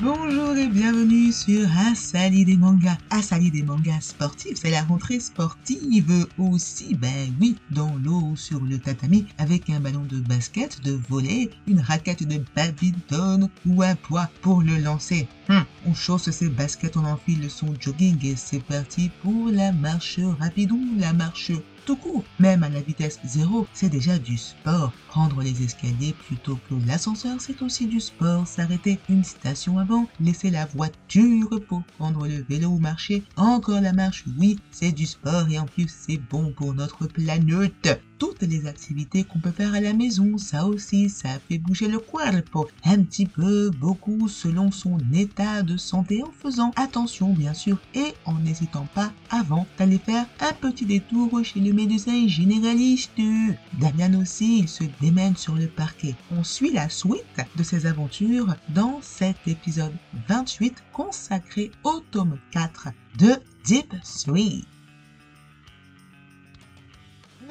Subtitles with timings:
[0.00, 2.98] Bonjour et bienvenue sur Asali des mangas.
[3.10, 6.94] Asali des mangas sportifs, c'est la rentrée sportive aussi.
[6.94, 11.80] Ben oui, dans l'eau sur le tatami avec un ballon de basket, de volet, une
[11.80, 15.26] raquette de badminton ou un poids pour le lancer.
[15.48, 20.20] Hum, on chausse ses baskets, on enfile son jogging et c'est parti pour la marche
[20.38, 21.50] rapide ou la marche
[21.96, 22.24] tout.
[22.38, 24.92] Même à la vitesse zéro, c'est déjà du sport.
[25.08, 28.46] Prendre les escaliers plutôt que l'ascenseur, c'est aussi du sport.
[28.46, 33.22] S'arrêter une station avant, laisser la voiture pour prendre le vélo ou marcher.
[33.36, 38.02] Encore la marche, oui, c'est du sport et en plus c'est bon pour notre planète
[38.18, 41.98] toutes les activités qu'on peut faire à la maison, ça aussi, ça fait bouger le
[41.98, 42.68] corps.
[42.84, 48.14] Un petit peu, beaucoup, selon son état de santé, en faisant attention, bien sûr, et
[48.24, 53.12] en n'hésitant pas avant d'aller faire un petit détour chez le médecin généraliste.
[53.78, 56.14] Damien aussi, il se démène sur le parquet.
[56.36, 57.24] On suit la suite
[57.56, 59.94] de ses aventures dans cet épisode
[60.28, 64.66] 28 consacré au tome 4 de Deep Sweet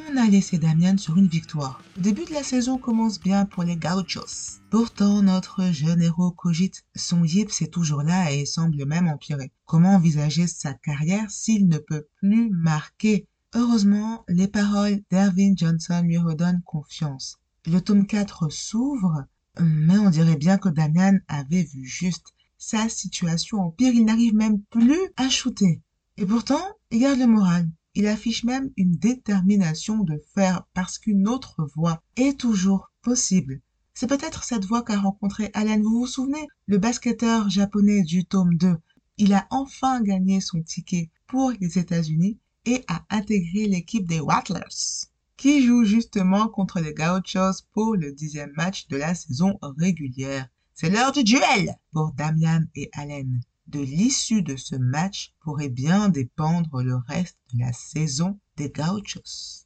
[0.10, 1.82] on a laissé Damien sur une victoire.
[1.98, 4.60] Le début de la saison commence bien pour les Gauchos.
[4.70, 6.86] Pourtant, notre jeune héros cogite.
[6.96, 9.52] Son yips est toujours là et semble même empirer.
[9.66, 13.28] Comment envisager sa carrière s'il ne peut plus marquer?
[13.54, 17.38] Heureusement, les paroles d'Erwin Johnson lui redonnent confiance.
[17.66, 19.26] Le tome 4 s'ouvre,
[19.60, 22.28] mais on dirait bien que Damian avait vu juste.
[22.58, 25.82] Sa situation empire, il n'arrive même plus à shooter.
[26.18, 27.70] Et pourtant, il garde le moral.
[28.00, 33.60] Il affiche même une détermination de faire parce qu'une autre voie est toujours possible.
[33.96, 35.82] C'est peut-être cette voie qu'a rencontré Allen.
[35.82, 36.46] Vous vous souvenez?
[36.68, 38.78] Le basketteur japonais du tome 2.
[39.18, 45.08] Il a enfin gagné son ticket pour les États-Unis et a intégré l'équipe des Rattlers,
[45.36, 50.48] qui joue justement contre les Gauchos pour le dixième match de la saison régulière.
[50.76, 56.10] C'est l'heure du duel pour Damian et Allen de l'issue de ce match pourrait bien
[56.10, 59.66] dépendre le reste de la saison des Gauchos.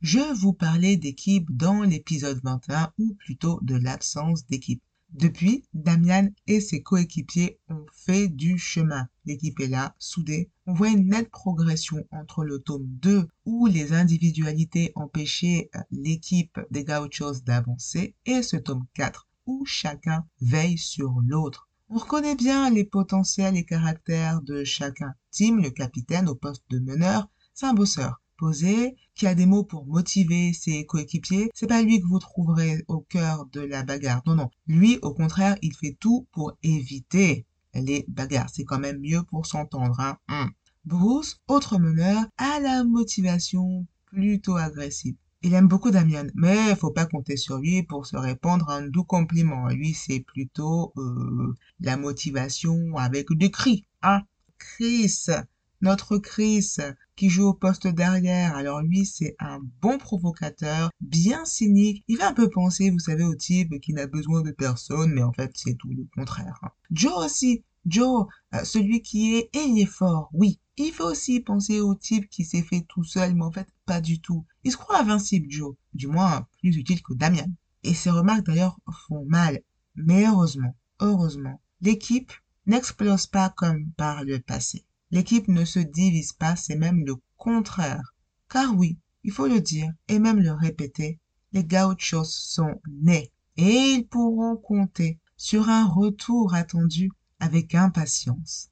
[0.00, 4.82] Je vous parlais d'équipe dans l'épisode 21 ou plutôt de l'absence d'équipe.
[5.10, 9.08] Depuis, Damian et ses coéquipiers ont fait du chemin.
[9.26, 10.50] L'équipe est là, soudée.
[10.66, 16.84] On voit une nette progression entre le tome 2 où les individualités empêchaient l'équipe des
[16.84, 21.68] Gauchos d'avancer et ce tome 4 où chacun veille sur l'autre.
[21.94, 25.12] On reconnaît bien les potentiels et caractères de chacun.
[25.30, 29.62] Tim, le capitaine au poste de meneur, c'est un bosseur posé, qui a des mots
[29.62, 31.50] pour motiver ses coéquipiers.
[31.52, 34.22] C'est pas lui que vous trouverez au cœur de la bagarre.
[34.24, 34.48] Non, non.
[34.66, 37.44] Lui, au contraire, il fait tout pour éviter
[37.74, 38.48] les bagarres.
[38.48, 40.00] C'est quand même mieux pour s'entendre.
[40.00, 40.16] Hein.
[40.30, 40.50] Hum.
[40.86, 45.16] Bruce, autre meneur, a la motivation plutôt agressive.
[45.44, 49.02] Il aime beaucoup Damien, mais faut pas compter sur lui pour se répandre un doux
[49.02, 49.68] compliment.
[49.68, 53.84] Lui, c'est plutôt euh, la motivation avec des cris.
[54.02, 54.22] Hein
[54.58, 55.26] Chris,
[55.80, 56.76] notre Chris,
[57.16, 58.56] qui joue au poste derrière.
[58.56, 62.04] Alors lui, c'est un bon provocateur, bien cynique.
[62.06, 65.24] Il fait un peu penser, vous savez, au type qui n'a besoin de personne, mais
[65.24, 66.60] en fait, c'est tout le contraire.
[66.92, 67.64] Joe aussi.
[67.86, 70.60] Joe, euh, celui qui est ailier fort, oui.
[70.76, 74.00] Il faut aussi penser au type qui s'est fait tout seul, mais en fait, pas
[74.00, 74.46] du tout.
[74.64, 75.74] Il se croit invincible, Joe.
[75.92, 77.46] Du moins, plus utile que Damien.
[77.82, 79.60] Et ses remarques, d'ailleurs, font mal.
[79.96, 82.32] Mais heureusement, heureusement, l'équipe
[82.66, 84.84] n'explose pas comme par le passé.
[85.10, 88.14] L'équipe ne se divise pas, c'est même le contraire.
[88.48, 91.20] Car oui, il faut le dire, et même le répéter,
[91.52, 93.30] les gauchos sont nés.
[93.56, 97.10] Et ils pourront compter sur un retour attendu
[97.42, 98.70] avec impatience.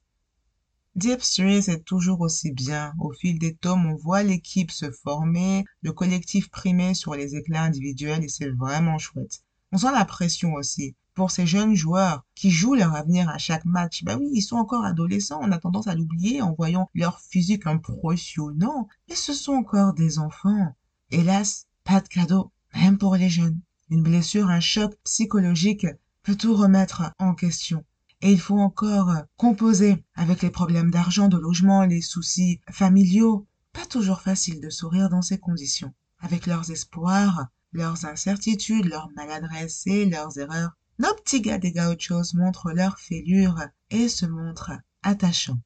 [0.95, 2.93] Deep Series est toujours aussi bien.
[2.99, 7.63] Au fil des tomes, on voit l'équipe se former, le collectif primer sur les éclats
[7.63, 9.43] individuels et c'est vraiment chouette.
[9.73, 10.95] On sent la pression aussi.
[11.15, 14.55] Pour ces jeunes joueurs qui jouent leur avenir à chaque match, bah oui, ils sont
[14.55, 19.53] encore adolescents, on a tendance à l'oublier en voyant leur physique impressionnant, mais ce sont
[19.53, 20.77] encore des enfants.
[21.09, 23.59] Hélas, pas de cadeau, même pour les jeunes.
[23.89, 25.87] Une blessure, un choc psychologique
[26.23, 27.83] peut tout remettre en question
[28.21, 33.47] et il faut encore euh, composer avec les problèmes d'argent, de logement, les soucis familiaux.
[33.73, 35.93] Pas toujours facile de sourire dans ces conditions.
[36.19, 42.35] Avec leurs espoirs, leurs incertitudes, leurs maladresses et leurs erreurs, nos petits gars des gauchos
[42.35, 43.59] montrent leurs fêlures
[43.89, 45.59] et se montrent attachants.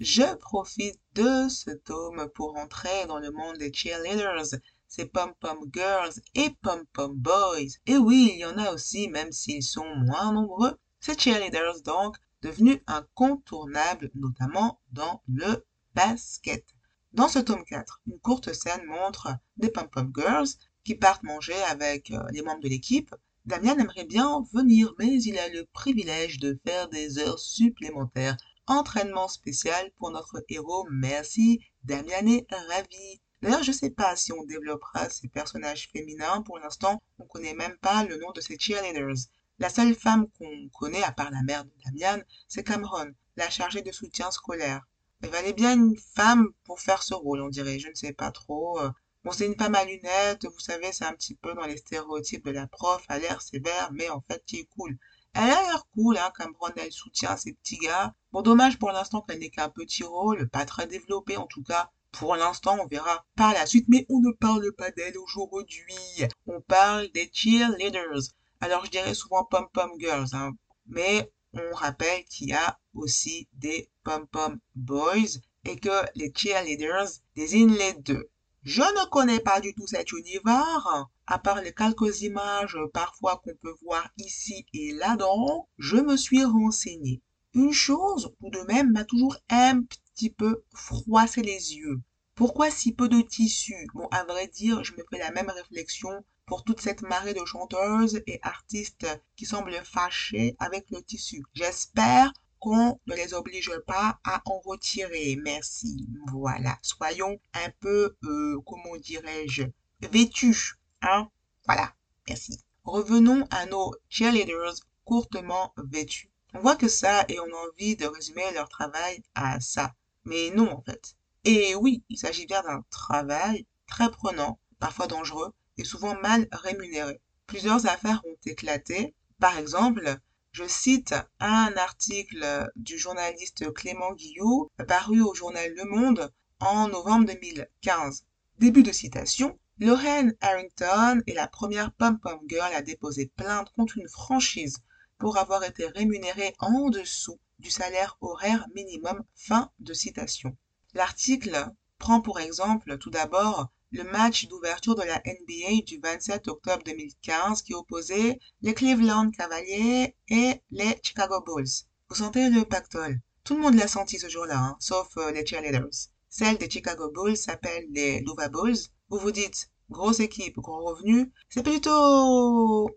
[0.00, 4.58] Je profite de ce tome pour entrer dans le monde des cheerleaders,
[4.88, 7.78] ces pom-pom girls et pom-pom boys.
[7.86, 12.16] Et oui, il y en a aussi, même s'ils sont moins nombreux, ces cheerleaders donc
[12.40, 16.64] devenus incontournables, notamment dans le basket.
[17.12, 20.48] Dans ce tome 4, une courte scène montre des pom-pom girls
[20.84, 23.14] qui partent manger avec euh, les membres de l'équipe
[23.44, 28.36] Damien aimerait bien venir, mais il a le privilège de faire des heures supplémentaires.
[28.68, 31.60] Entraînement spécial pour notre héros, merci.
[31.82, 33.20] Damien est ravi.
[33.40, 36.42] D'ailleurs, je sais pas si on développera ces personnages féminins.
[36.42, 39.26] Pour l'instant, on connaît même pas le nom de ces cheerleaders.
[39.62, 43.80] La seule femme qu'on connaît, à part la mère de Damian, c'est Cameron, la chargée
[43.80, 44.80] de soutien scolaire.
[45.22, 47.78] Elle valait bien une femme pour faire ce rôle, on dirait.
[47.78, 48.80] Je ne sais pas trop.
[49.22, 52.44] Bon, c'est une femme à lunettes, vous savez, c'est un petit peu dans les stéréotypes
[52.44, 54.98] de la prof, à l'air sévère, mais en fait, qui est cool.
[55.34, 58.16] Elle a l'air cool, hein, Cameron, elle soutient ses petits gars.
[58.32, 61.92] Bon, dommage pour l'instant qu'elle n'ait qu'un petit rôle, pas très développé en tout cas.
[62.10, 65.94] Pour l'instant, on verra par la suite, mais on ne parle pas d'elle aujourd'hui.
[66.48, 68.32] On parle des cheerleaders.
[68.62, 70.52] Alors, je dirais souvent pom-pom girls, hein,
[70.86, 77.74] mais on rappelle qu'il y a aussi des pom-pom boys et que les cheerleaders désignent
[77.74, 78.30] les deux.
[78.62, 83.56] Je ne connais pas du tout cet univers, à part les quelques images parfois qu'on
[83.56, 87.20] peut voir ici et là-dedans, je me suis renseignée.
[87.54, 92.00] Une chose, tout de même, m'a toujours un petit peu froissé les yeux.
[92.36, 96.24] Pourquoi si peu de tissu Bon, à vrai dire, je me fais la même réflexion
[96.46, 99.06] pour toute cette marée de chanteuses et artistes
[99.36, 101.42] qui semblent fâchés avec le tissu.
[101.54, 105.36] J'espère qu'on ne les oblige pas à en retirer.
[105.42, 106.08] Merci.
[106.32, 106.78] Voilà.
[106.82, 109.64] Soyons un peu, euh, comment dirais-je,
[110.00, 110.78] vêtus.
[111.00, 111.28] Hein?
[111.66, 111.94] Voilà.
[112.28, 112.60] Merci.
[112.84, 114.74] Revenons à nos cheerleaders
[115.04, 116.30] courtement vêtus.
[116.54, 119.94] On voit que ça et on a envie de résumer leur travail à ça.
[120.24, 121.16] Mais non, en fait.
[121.44, 127.20] Et oui, il s'agit bien d'un travail très prenant, parfois dangereux et souvent mal rémunéré.
[127.46, 129.14] Plusieurs affaires ont éclaté.
[129.38, 130.16] Par exemple,
[130.52, 137.26] je cite un article du journaliste Clément Guillou paru au journal Le Monde en novembre
[137.26, 138.24] 2015.
[138.58, 139.58] Début de citation.
[139.78, 144.78] Lorraine Harrington est la première pom-pom girl à déposer plainte contre une franchise
[145.18, 149.24] pour avoir été rémunérée en dessous du salaire horaire minimum.
[149.34, 150.56] Fin de citation.
[150.94, 156.82] L'article prend pour exemple tout d'abord le match d'ouverture de la NBA du 27 octobre
[156.84, 161.84] 2015 qui opposait les Cleveland Cavaliers et les Chicago Bulls.
[162.08, 163.20] Vous sentez le pactole?
[163.44, 166.08] Tout le monde l'a senti ce jour-là, hein, sauf euh, les cheerleaders.
[166.30, 168.78] Celle des Chicago Bulls s'appelle les Louva Bulls.
[169.10, 172.88] Vous vous dites, grosse équipe, gros revenu, c'est plutôt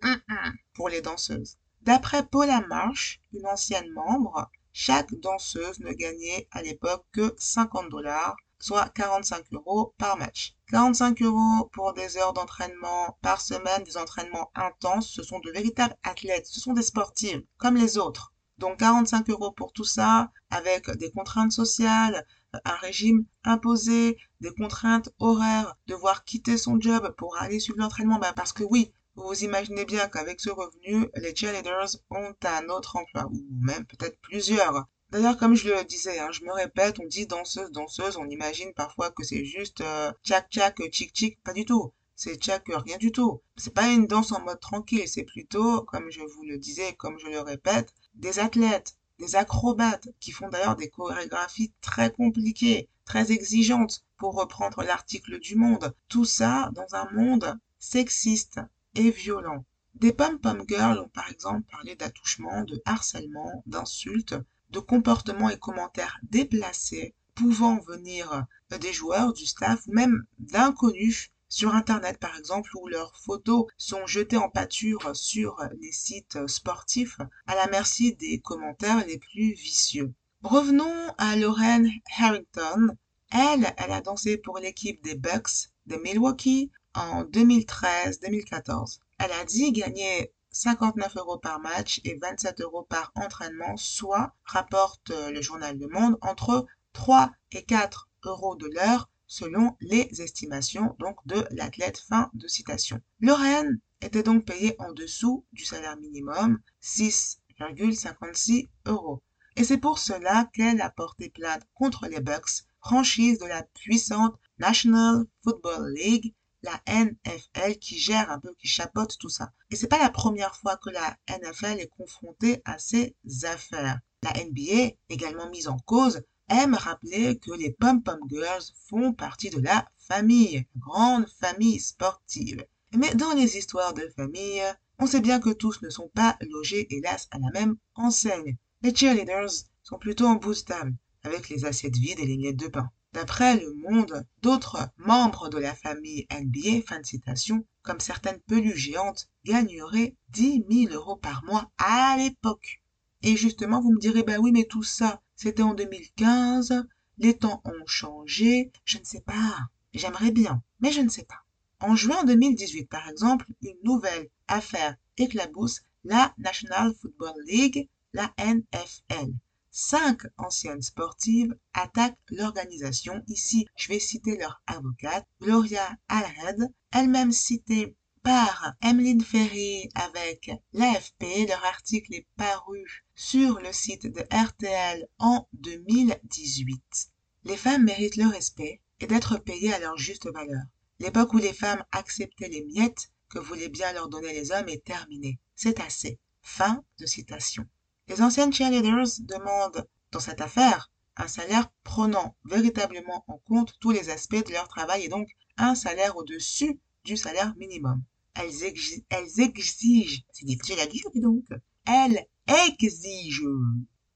[0.76, 1.58] pour les danseuses.
[1.82, 8.36] D'après Paula Marsh, une ancienne membre, chaque danseuse ne gagnait à l'époque que 50 dollars
[8.60, 10.56] soit 45 euros par match.
[10.72, 15.10] 45 euros pour des heures d'entraînement par semaine, des entraînements intenses.
[15.10, 18.34] Ce sont de véritables athlètes, ce sont des sportifs, comme les autres.
[18.58, 22.26] Donc 45 euros pour tout ça, avec des contraintes sociales,
[22.64, 28.18] un régime imposé, des contraintes horaires, devoir quitter son job pour aller suivre l'entraînement.
[28.18, 32.70] Ben parce que oui, vous vous imaginez bien qu'avec ce revenu, les cheerleaders ont un
[32.70, 34.86] autre emploi, ou même peut-être plusieurs.
[35.16, 38.74] D'ailleurs, comme je le disais, hein, je me répète, on dit danseuse, danseuse, on imagine
[38.74, 41.94] parfois que c'est juste euh, tchac tchac, tchic tchic, pas du tout.
[42.18, 43.42] C'est tchac, rien du tout.
[43.56, 47.18] C'est pas une danse en mode tranquille, c'est plutôt, comme je vous le disais, comme
[47.18, 53.32] je le répète, des athlètes, des acrobates qui font d'ailleurs des chorégraphies très compliquées, très
[53.32, 55.96] exigeantes, pour reprendre l'article du monde.
[56.10, 58.60] Tout ça dans un monde sexiste
[58.96, 59.64] et violent.
[59.94, 64.36] Des pom-pom girls ont par exemple parlé d'attouchement, de harcèlement, d'insultes,
[64.76, 68.46] de comportements et commentaires déplacés pouvant venir
[68.82, 74.06] des joueurs, du staff ou même d'inconnus sur Internet par exemple où leurs photos sont
[74.06, 80.14] jetées en pâture sur les sites sportifs à la merci des commentaires les plus vicieux.
[80.44, 82.98] Revenons à Lauren Harrington.
[83.32, 89.00] Elle, elle a dansé pour l'équipe des Bucks de Milwaukee en 2013-2014.
[89.20, 95.12] Elle a dit gagner 59 euros par match et 27 euros par entraînement, soit, rapporte
[95.12, 100.96] euh, le journal Le Monde, entre 3 et 4 euros de l'heure selon les estimations
[100.98, 101.98] donc de l'athlète.
[102.08, 103.02] Fin de citation.
[103.20, 109.22] Lorraine était donc payée en dessous du salaire minimum, 6,56 euros.
[109.58, 114.40] Et c'est pour cela qu'elle a porté plainte contre les Bucks, franchise de la puissante
[114.58, 116.34] National Football League,
[116.66, 119.52] la NFL qui gère un peu, qui chapeaute tout ça.
[119.70, 124.00] Et c'est pas la première fois que la NFL est confrontée à ces affaires.
[124.24, 129.62] La NBA, également mise en cause, aime rappeler que les pom-pom girls font partie de
[129.62, 132.66] la famille, grande famille sportive.
[132.98, 134.64] Mais dans les histoires de famille,
[134.98, 138.58] on sait bien que tous ne sont pas logés, hélas, à la même enseigne.
[138.82, 139.52] Les cheerleaders
[139.84, 142.90] sont plutôt en boostable, avec les assiettes vides et les miettes de pain.
[143.16, 148.76] D'après Le Monde, d'autres membres de la famille NBA, fin de citation, comme certaines peluches
[148.76, 152.82] géantes, gagneraient 10 000 euros par mois à l'époque.
[153.22, 156.86] Et justement, vous me direz, bah oui, mais tout ça, c'était en 2015,
[157.18, 159.60] les temps ont changé, je ne sais pas,
[159.94, 161.46] j'aimerais bien, mais je ne sais pas.
[161.80, 169.32] En juin 2018, par exemple, une nouvelle affaire éclabousse la National Football League, la NFL
[169.78, 173.22] cinq anciennes sportives attaquent l'organisation.
[173.28, 181.46] Ici, je vais citer leur avocate, Gloria Allred, elle-même citée par Emeline Ferry avec l'AFP.
[181.50, 187.12] Leur article est paru sur le site de RTL en 2018.
[187.44, 190.64] Les femmes méritent le respect et d'être payées à leur juste valeur.
[191.00, 194.86] L'époque où les femmes acceptaient les miettes que voulaient bien leur donner les hommes est
[194.86, 195.38] terminée.
[195.54, 196.18] C'est assez.
[196.42, 197.68] Fin de citation.
[198.08, 204.10] Les anciennes cheerleaders demandent, dans cette affaire, un salaire prenant véritablement en compte tous les
[204.10, 208.04] aspects de leur travail et donc un salaire au-dessus du salaire minimum.
[208.36, 211.46] Elles, exigent, c'est difficile à dire donc,
[211.86, 213.48] elles exigent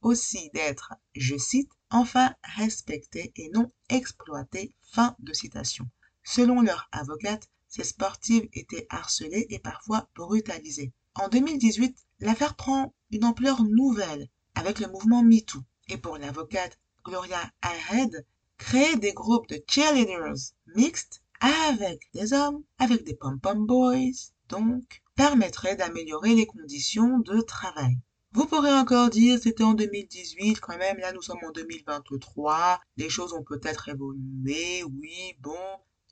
[0.01, 4.73] aussi d'être, je cite, enfin respectées et non exploitées.
[4.91, 5.87] Fin de citation.
[6.23, 10.93] Selon leur avocate, ces sportives étaient harcelées et parfois brutalisées.
[11.15, 15.59] En 2018, l'affaire prend une ampleur nouvelle avec le mouvement MeToo.
[15.87, 18.25] Et pour l'avocate Gloria Ahead,
[18.57, 25.75] créer des groupes de cheerleaders mixtes avec des hommes, avec des pom-pom boys, donc, permettrait
[25.75, 27.97] d'améliorer les conditions de travail.
[28.31, 33.09] Vous pourrez encore dire c'était en 2018, quand même, là nous sommes en 2023, les
[33.09, 35.57] choses ont peut-être évolué, oui, bon.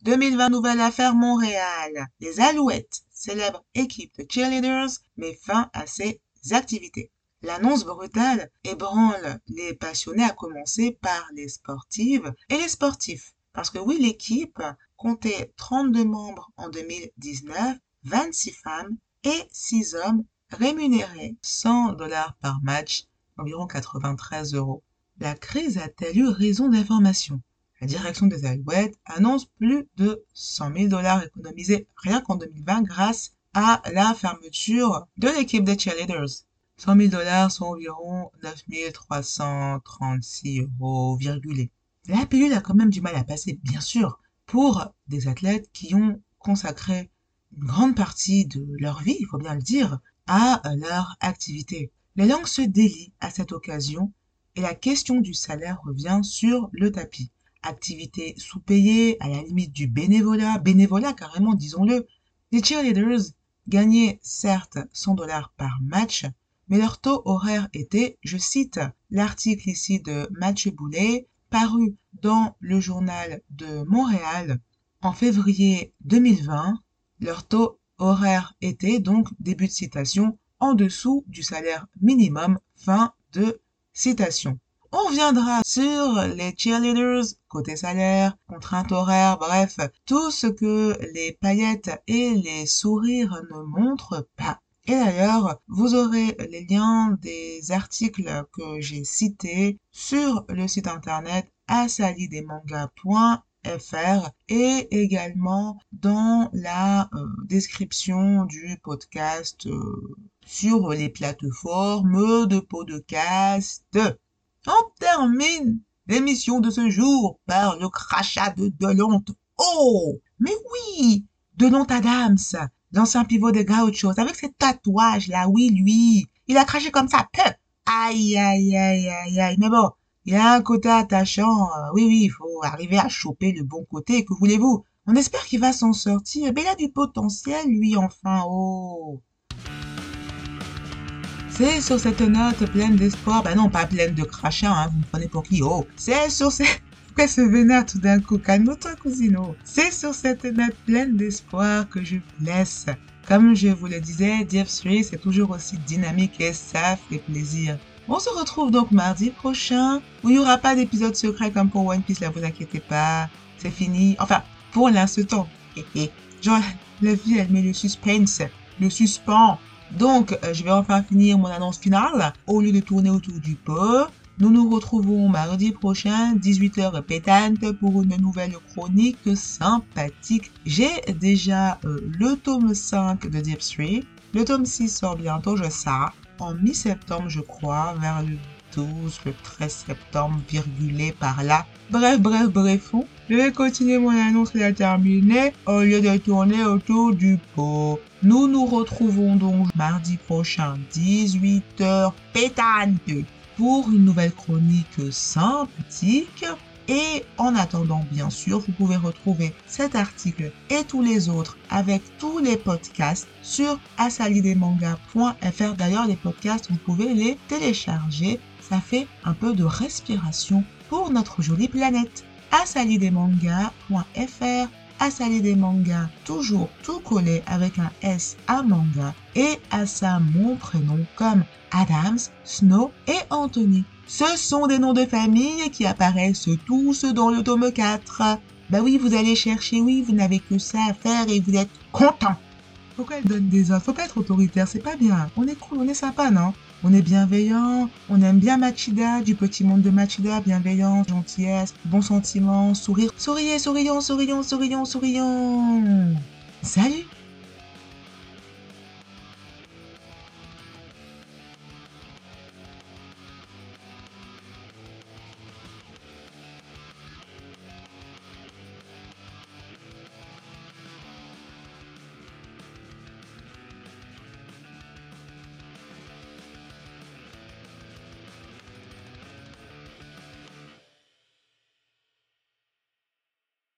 [0.03, 2.07] 2020, nouvelle affaire Montréal.
[2.19, 7.11] Les Alouettes, célèbre équipe de cheerleaders, met fin à ses activités.
[7.41, 13.33] L'annonce brutale ébranle les passionnés à commencer par les sportives et les sportifs.
[13.53, 14.61] Parce que oui, l'équipe
[14.97, 23.05] comptait 32 membres en 2019, 26 femmes et 6 hommes rémunérés 100 dollars par match,
[23.37, 24.83] environ 93 euros.
[25.19, 27.41] La crise a-t-elle eu raison d'information?
[27.79, 33.33] La direction des Alouettes annonce plus de 100 000 dollars économisés rien qu'en 2020 grâce
[33.53, 36.43] à la fermeture de l'équipe des cheerleaders.
[36.77, 41.19] 100 000 dollars sont environ 9 336 euros.
[42.07, 45.93] La pilule a quand même du mal à passer, bien sûr, pour des athlètes qui
[45.93, 47.11] ont consacré
[47.55, 51.91] une grande partie de leur vie, il faut bien le dire, à leur activité.
[52.15, 54.11] Les langues se délient à cette occasion
[54.55, 57.31] et la question du salaire revient sur le tapis.
[57.63, 62.07] Activité sous-payée, à la limite du bénévolat, bénévolat carrément, disons-le.
[62.51, 63.33] Les cheerleaders
[63.67, 66.25] gagnaient certes 100 dollars par match,
[66.67, 72.79] mais leur taux horaire était, je cite l'article ici de Mathieu Boulet, paru dans le
[72.79, 74.59] journal de Montréal
[75.01, 76.81] en février 2020,
[77.19, 83.61] leur taux horaire était donc, début de citation, en dessous du salaire minimum, fin de
[83.93, 84.59] citation.
[84.91, 91.91] On reviendra sur les cheerleaders, côté salaire, contraintes horaires, bref, tout ce que les paillettes
[92.07, 94.61] et les sourires ne montrent pas.
[94.85, 101.51] Et d'ailleurs, vous aurez les liens des articles que j'ai cités sur le site internet
[101.67, 110.15] asalidesmangas.fr et également dans la euh, description du podcast euh,
[110.45, 113.83] sur les plateformes de podcast.
[114.67, 119.31] On termine l'émission de ce jour par le crachat de Delonte.
[119.57, 122.37] Oh, mais oui, Delonte Adams,
[122.91, 127.29] l'ancien pivot de Gauchos, avec ses tatouages là, oui, lui, il a craché comme ça,
[127.31, 127.49] peu.
[127.85, 129.89] Aïe, aïe, aïe, aïe, aïe, mais bon,
[130.25, 133.85] il a un côté attachant, euh, oui, oui, il faut arriver à choper le bon
[133.85, 134.83] côté, que voulez-vous?
[135.05, 139.21] On espère qu'il va s'en sortir, mais il a du potentiel, lui, enfin, oh
[141.57, 145.03] c'est sur cette note pleine d'espoir, bah non, pas pleine de crachat, hein, vous me
[145.11, 145.63] prenez pour qui?
[145.63, 146.83] Oh, c'est sur cette...
[147.07, 149.55] Pourquoi ce vénère tout d'un coup Calme-toi, cousino.
[149.63, 152.85] C'est sur cette note pleine d'espoir que je vous laisse.
[153.27, 157.79] Comme je vous le disais, DF3, c'est toujours aussi dynamique et ça fait plaisir.
[158.07, 161.87] On se retrouve donc mardi prochain, où il n'y aura pas d'épisode secret comme pour
[161.87, 163.29] One Piece, là, vous inquiétez pas.
[163.57, 164.15] C'est fini.
[164.19, 165.47] Enfin, pour l'instant.
[166.43, 166.61] Genre,
[167.01, 168.43] la vie, elle met le suspense,
[168.79, 169.57] le suspens
[169.91, 172.33] donc, euh, je vais enfin finir mon annonce finale.
[172.45, 174.07] Au lieu de tourner autour du pot,
[174.39, 180.51] nous nous retrouvons mardi prochain, 18h pétante, pour une nouvelle chronique sympathique.
[180.65, 183.85] J'ai déjà euh, le tome 5 de Deep 3.
[184.33, 185.89] Le tome 6 sort bientôt, je sais,
[186.39, 188.37] en mi-septembre, je crois, vers le
[188.77, 191.65] 2012, le 13 septembre, virgulé par là.
[191.89, 192.91] Bref, bref, bref,
[193.29, 197.99] je vais continuer mon annonce et la terminer au lieu de tourner autour du pot.
[198.23, 203.25] Nous nous retrouvons donc mardi prochain, 18h pétante,
[203.57, 206.45] pour une nouvelle chronique sympathique.
[206.87, 212.01] Et en attendant, bien sûr, vous pouvez retrouver cet article et tous les autres avec
[212.17, 215.73] tous les podcasts sur asalidemanga.fr.
[215.77, 218.39] D'ailleurs, les podcasts, vous pouvez les télécharger.
[218.61, 222.23] Ça fait un peu de respiration pour notre jolie planète.
[222.51, 230.19] asalidemanga.fr Asali des mangas, toujours tout collé avec un S à manga, et à ça
[230.19, 233.83] mon prénom comme Adams, Snow et Anthony.
[234.07, 238.39] Ce sont des noms de famille qui apparaissent tous dans le tome 4.
[238.69, 241.69] Bah oui, vous allez chercher, oui, vous n'avez que ça à faire et vous êtes
[241.91, 242.35] content.
[242.95, 245.29] Pourquoi elle donne des ordres Faut pas être autoritaire, c'est pas bien.
[245.37, 246.53] On est cool, on est sympa, non?
[246.83, 252.01] On est bienveillant, on aime bien Machida, du petit monde de Machida, bienveillance, gentillesse, bon
[252.01, 253.09] sentiment, sourire.
[253.17, 256.13] Souriez, sourions, sourions, sourions, sourions.
[256.61, 257.07] Salut